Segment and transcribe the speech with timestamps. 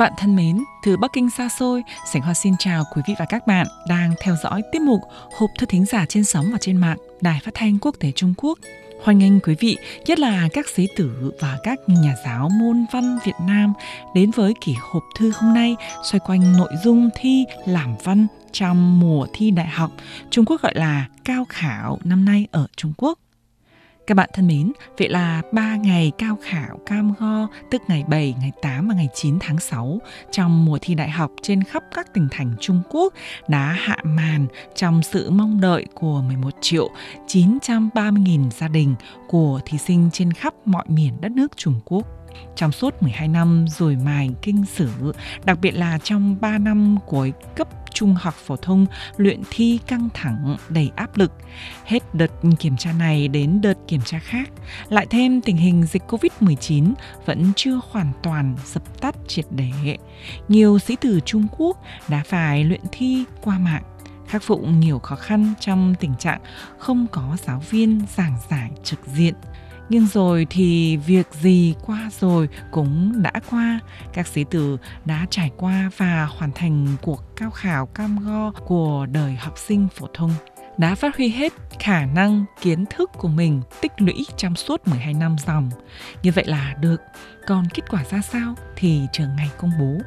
[0.00, 3.24] bạn thân mến, từ Bắc Kinh xa xôi, Sảnh Hoa xin chào quý vị và
[3.28, 5.00] các bạn đang theo dõi tiết mục
[5.38, 8.34] Hộp thư thính giả trên sóng và trên mạng Đài Phát thanh Quốc tế Trung
[8.36, 8.58] Quốc.
[9.02, 9.76] Hoan nghênh quý vị,
[10.06, 13.72] nhất là các sĩ tử và các nhà giáo môn văn Việt Nam
[14.14, 19.00] đến với kỳ hộp thư hôm nay xoay quanh nội dung thi làm văn trong
[19.00, 19.90] mùa thi đại học,
[20.30, 23.18] Trung Quốc gọi là cao khảo năm nay ở Trung Quốc.
[24.10, 28.34] Các bạn thân mến, vậy là 3 ngày cao khảo cam go, tức ngày 7,
[28.40, 29.98] ngày 8 và ngày 9 tháng 6
[30.30, 33.14] trong mùa thi đại học trên khắp các tỉnh thành Trung Quốc
[33.48, 36.90] đã hạ màn trong sự mong đợi của 11 triệu
[37.26, 38.94] 930.000 gia đình
[39.28, 42.19] của thí sinh trên khắp mọi miền đất nước Trung Quốc.
[42.56, 44.90] Trong suốt 12 năm rồi mài kinh sử,
[45.44, 50.08] đặc biệt là trong 3 năm cuối cấp trung học phổ thông luyện thi căng
[50.14, 51.32] thẳng đầy áp lực.
[51.84, 54.50] Hết đợt kiểm tra này đến đợt kiểm tra khác.
[54.88, 56.92] Lại thêm tình hình dịch covid-19
[57.26, 59.96] vẫn chưa hoàn toàn dập tắt triệt để.
[60.48, 63.82] Nhiều sĩ tử trung quốc đã phải luyện thi qua mạng
[64.30, 66.40] khắc phục nhiều khó khăn trong tình trạng
[66.78, 69.34] không có giáo viên giảng giải trực diện
[69.90, 73.80] nhưng rồi thì việc gì qua rồi cũng đã qua
[74.12, 79.06] các sĩ tử đã trải qua và hoàn thành cuộc cao khảo cam go của
[79.06, 80.30] đời học sinh phổ thông
[80.78, 85.14] đã phát huy hết khả năng kiến thức của mình tích lũy trong suốt 12
[85.14, 85.70] năm dòng.
[86.22, 87.00] Như vậy là được.
[87.46, 89.98] Còn kết quả ra sao thì trường ngày công bố.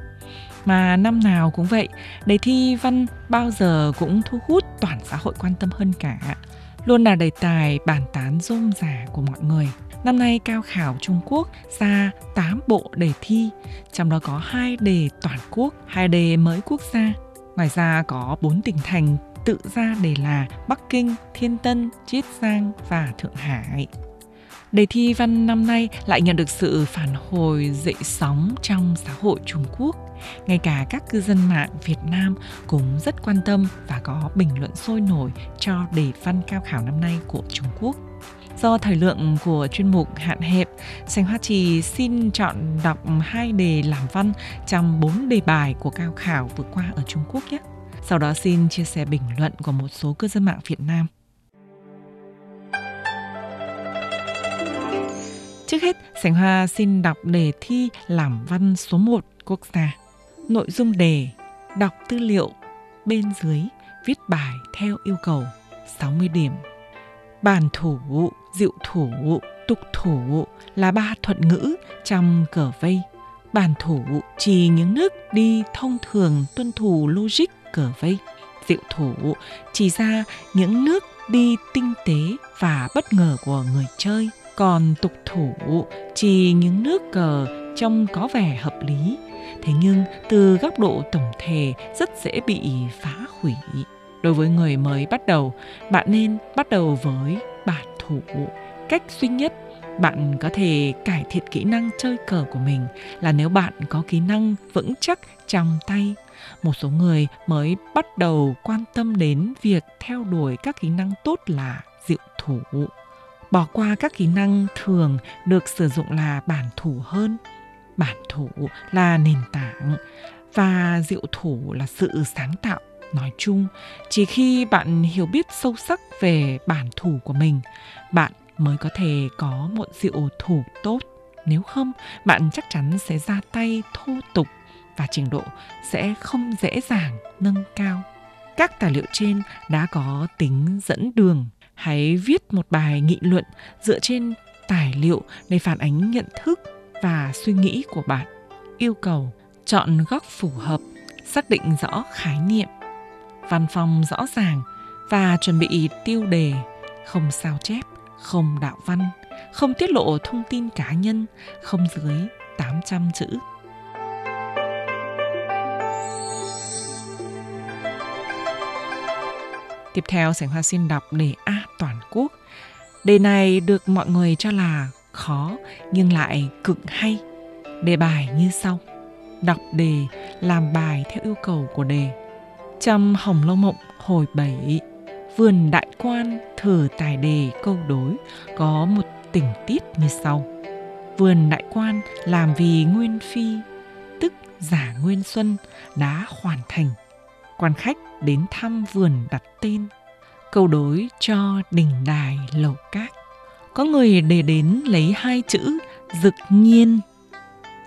[0.66, 1.88] Mà năm nào cũng vậy,
[2.26, 6.20] đề thi văn bao giờ cũng thu hút toàn xã hội quan tâm hơn cả
[6.86, 9.70] luôn là đề tài bàn tán rôm rả của mọi người.
[10.04, 13.50] Năm nay cao khảo Trung Quốc ra 8 bộ đề thi,
[13.92, 17.14] trong đó có hai đề toàn quốc, hai đề mới quốc gia.
[17.56, 22.26] Ngoài ra có 4 tỉnh thành tự ra đề là Bắc Kinh, Thiên Tân, Chiết
[22.42, 23.88] Giang và Thượng Hải.
[24.74, 29.12] Đề thi văn năm nay lại nhận được sự phản hồi dậy sóng trong xã
[29.22, 29.96] hội Trung Quốc.
[30.48, 32.36] Ngay cả các cư dân mạng Việt Nam
[32.68, 36.82] cũng rất quan tâm và có bình luận sôi nổi cho đề văn cao khảo
[36.82, 37.96] năm nay của Trung Quốc.
[38.62, 40.70] Do thời lượng của chuyên mục hạn hẹp,
[41.08, 44.34] Sành Hoa Trì xin chọn đọc hai đề làm văn
[44.68, 47.58] trong bốn đề bài của cao khảo vừa qua ở Trung Quốc nhé.
[48.06, 51.08] Sau đó xin chia sẻ bình luận của một số cư dân mạng Việt Nam.
[55.84, 59.96] Hết, sảnh Hoa xin đọc đề thi làm văn số 1 quốc gia.
[60.50, 61.28] Nội dung đề,
[61.78, 62.52] đọc tư liệu,
[63.06, 63.62] bên dưới,
[64.06, 65.44] viết bài theo yêu cầu
[66.00, 66.52] 60 điểm.
[67.42, 73.02] Bản thủ, diệu thủ, tục thủ là ba thuật ngữ trong cờ vây.
[73.54, 74.04] Bản thủ
[74.38, 78.18] chỉ những nước đi thông thường tuân thủ logic cờ vây.
[78.68, 79.14] Diệu thủ
[79.74, 80.24] chỉ ra
[80.54, 82.20] những nước đi tinh tế
[82.60, 85.56] và bất ngờ của người chơi– còn tục thủ,
[86.16, 89.18] chỉ những nước cờ trông có vẻ hợp lý.
[89.64, 92.62] Thế nhưng, từ góc độ tổng thể, rất dễ bị
[93.02, 93.54] phá hủy.
[94.24, 95.54] Đối với người mới bắt đầu,
[95.92, 98.20] bạn nên bắt đầu với bản thủ.
[98.90, 99.54] Cách duy nhất,
[100.00, 102.88] bạn có thể cải thiện kỹ năng chơi cờ của mình
[103.22, 106.16] là nếu bạn có kỹ năng vững chắc trong tay.
[106.64, 111.12] Một số người mới bắt đầu quan tâm đến việc theo đuổi các kỹ năng
[111.24, 112.60] tốt là diệu thủ
[113.54, 117.38] bỏ qua các kỹ năng thường được sử dụng là bản thủ hơn.
[117.98, 118.50] Bản thủ
[118.92, 119.96] là nền tảng
[120.54, 122.80] và diệu thủ là sự sáng tạo,
[123.14, 123.68] nói chung.
[124.10, 127.62] Chỉ khi bạn hiểu biết sâu sắc về bản thủ của mình,
[128.12, 131.00] bạn mới có thể có một diệu thủ tốt.
[131.46, 131.92] Nếu không,
[132.26, 134.48] bạn chắc chắn sẽ ra tay thô tục
[134.98, 135.44] và trình độ
[135.92, 138.04] sẽ không dễ dàng nâng cao.
[138.58, 143.44] Các tài liệu trên đã có tính dẫn đường hãy viết một bài nghị luận
[143.82, 144.34] dựa trên
[144.68, 146.60] tài liệu để phản ánh nhận thức
[147.02, 148.28] và suy nghĩ của bạn.
[148.78, 149.34] Yêu cầu
[149.66, 150.80] chọn góc phù hợp,
[151.26, 152.68] xác định rõ khái niệm,
[153.50, 154.62] văn phòng rõ ràng
[155.10, 156.54] và chuẩn bị tiêu đề
[157.06, 157.82] không sao chép,
[158.22, 159.00] không đạo văn,
[159.54, 161.26] không tiết lộ thông tin cá nhân,
[161.64, 162.28] không dưới
[162.58, 163.26] 800 chữ.
[169.94, 172.32] Tiếp theo Sảnh Hoa xin đọc đề A toàn quốc.
[173.04, 175.58] Đề này được mọi người cho là khó
[175.92, 177.20] nhưng lại cực hay.
[177.84, 178.80] Đề bài như sau.
[179.42, 179.94] Đọc đề,
[180.42, 182.10] làm bài theo yêu cầu của đề.
[182.80, 184.80] Trong Hồng Lâu Mộng hồi 7,
[185.38, 188.16] vườn đại quan thử tài đề câu đối
[188.58, 190.46] có một tình tiết như sau.
[191.18, 193.58] Vườn đại quan làm vì Nguyên Phi,
[194.22, 195.58] tức giả Nguyên Xuân,
[195.96, 196.90] đã hoàn thành
[197.64, 199.88] quan khách đến thăm vườn đặt tên
[200.52, 203.12] câu đối cho đình đài lầu cát
[203.74, 205.78] có người đề đến lấy hai chữ
[206.22, 207.00] dực nhiên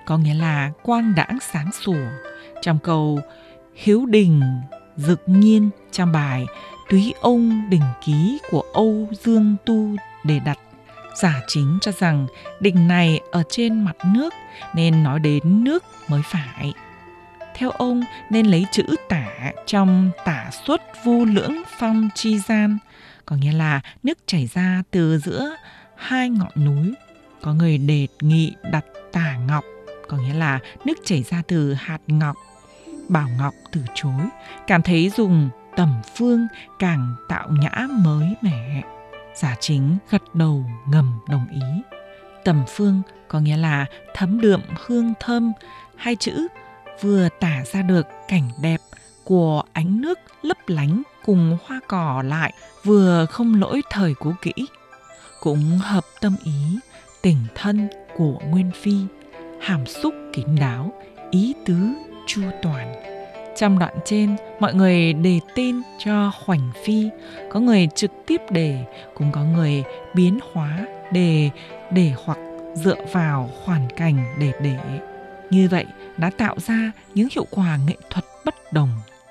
[0.06, 2.06] có nghĩa là quang đãng sáng sủa.
[2.62, 3.20] Trong câu
[3.74, 4.42] hiếu đình,
[4.96, 6.46] dực nhiên trong bài
[6.90, 10.58] túy ông đình ký của Âu Dương Tu để đặt
[11.22, 12.26] giả chính cho rằng
[12.60, 14.34] đình này ở trên mặt nước
[14.74, 16.74] nên nói đến nước mới phải.
[17.56, 22.78] Theo ông nên lấy chữ tả trong tả xuất vu lưỡng phong chi gian,
[23.26, 25.56] có nghĩa là nước chảy ra từ giữa
[25.96, 26.94] hai ngọn núi.
[27.42, 29.64] Có người đề nghị đặt tả ngọc,
[30.08, 32.36] có nghĩa là nước chảy ra từ hạt ngọc.
[33.08, 34.20] Bảo Ngọc từ chối,
[34.66, 36.46] cảm thấy dùng tầm phương
[36.78, 38.82] càng tạo nhã mới mẻ.
[39.34, 41.82] Giả chính gật đầu ngầm đồng ý.
[42.44, 45.52] Tầm phương có nghĩa là thấm đượm hương thơm,
[45.96, 46.46] hai chữ
[47.00, 48.80] vừa tả ra được cảnh đẹp
[49.24, 52.52] của ánh nước lấp lánh cùng hoa cỏ lại
[52.84, 54.52] vừa không lỗi thời cũ kỹ,
[55.40, 56.78] cũng hợp tâm ý
[57.22, 58.96] tình thân của nguyên phi,
[59.60, 60.92] hàm xúc kín đáo,
[61.30, 61.76] ý tứ
[62.26, 62.94] chu toàn.
[63.56, 67.08] Trong đoạn trên, mọi người đề tên cho khoảnh phi,
[67.50, 68.84] có người trực tiếp đề
[69.14, 69.84] cũng có người
[70.14, 71.50] biến hóa đề
[71.90, 72.38] để hoặc
[72.74, 74.76] dựa vào hoàn cảnh để để
[75.50, 78.90] như vậy, đã tạo ra những hiệu quả nghệ thuật bất đồng.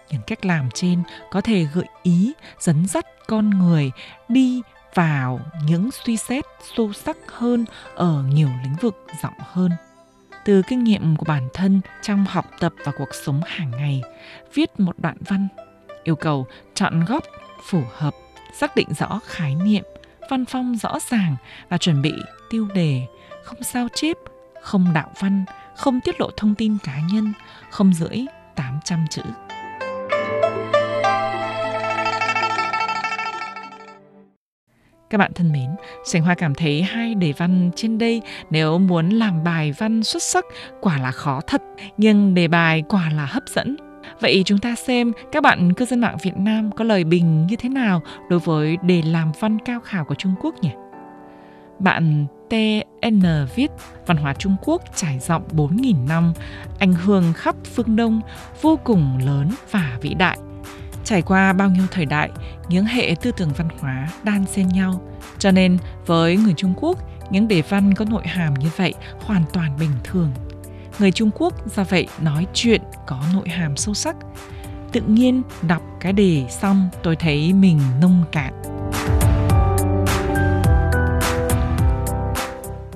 [0.10, 3.92] Những cách làm trên có thể gợi ý, dẫn dắt con người
[4.30, 4.62] đi
[4.94, 6.46] vào những suy xét
[6.78, 7.66] sâu sắc hơn
[7.96, 9.72] ở nhiều lĩnh vực rộng hơn.
[10.46, 14.02] Từ kinh nghiệm của bản thân trong học tập và cuộc sống hàng ngày,
[14.54, 15.48] viết một đoạn văn,
[16.04, 17.24] yêu cầu chọn góc
[17.64, 18.14] phù hợp,
[18.60, 19.84] xác định rõ khái niệm,
[20.30, 21.36] văn phong rõ ràng
[21.70, 22.14] và chuẩn bị
[22.50, 23.02] tiêu đề,
[23.44, 24.18] không sao chép,
[24.62, 27.33] không đạo văn không tiết lộ thông tin cá nhân
[27.69, 28.25] không rưỡi
[28.56, 29.22] 800 chữ
[35.10, 35.69] Các bạn thân mến,
[36.06, 40.24] Sành Hoa cảm thấy hai đề văn trên đây nếu muốn làm bài văn xuất
[40.24, 40.45] sắc
[40.81, 41.62] quả là khó thật,
[41.98, 43.75] nhưng đề bài quả là hấp dẫn.
[44.19, 47.56] Vậy chúng ta xem các bạn cư dân mạng Việt Nam có lời bình như
[47.56, 50.71] thế nào đối với đề làm văn cao khảo của Trung Quốc nhỉ?
[51.80, 53.24] Bạn TN
[53.56, 53.71] viết
[54.06, 56.33] văn hóa Trung Quốc trải rộng 4.000 năm,
[56.80, 58.21] ảnh hưởng khắp phương Đông
[58.62, 60.38] vô cùng lớn và vĩ đại
[61.06, 62.30] Trải qua bao nhiêu thời đại,
[62.69, 65.01] những hệ tư tưởng văn hóa đan xen nhau,
[65.39, 66.97] cho nên với người Trung Quốc,
[67.30, 70.31] những đề văn có nội hàm như vậy hoàn toàn bình thường.
[71.00, 74.15] Người Trung Quốc do vậy nói chuyện có nội hàm sâu sắc.
[74.92, 78.53] Tự nhiên đọc cái đề xong tôi thấy mình nông cạn.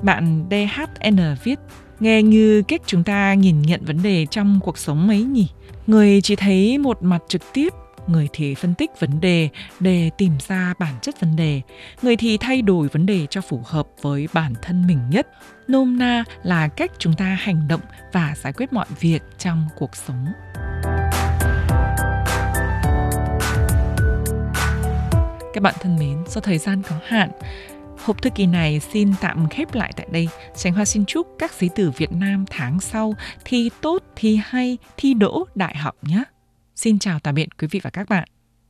[0.02, 1.58] Bạn DHN viết,
[2.00, 5.48] nghe như cách chúng ta nhìn nhận vấn đề trong cuộc sống ấy nhỉ?
[5.86, 7.72] Người chỉ thấy một mặt trực tiếp
[8.06, 9.48] người thì phân tích vấn đề
[9.80, 11.60] để tìm ra bản chất vấn đề.
[12.02, 15.28] Người thì thay đổi vấn đề cho phù hợp với bản thân mình nhất.
[15.68, 17.80] Nôm na là cách chúng ta hành động
[18.12, 20.26] và giải quyết mọi việc trong cuộc sống.
[25.54, 27.30] Các bạn thân mến do thời gian có hạn
[28.04, 30.28] Hộp thư kỳ này xin tạm khép lại tại đây.
[30.56, 33.14] Tránh Hoa xin chúc các sĩ tử Việt Nam tháng sau
[33.44, 36.22] thi tốt, thi hay, thi đỗ đại học nhé.
[36.76, 38.28] Xin chào tạm biệt quý vị và các bạn.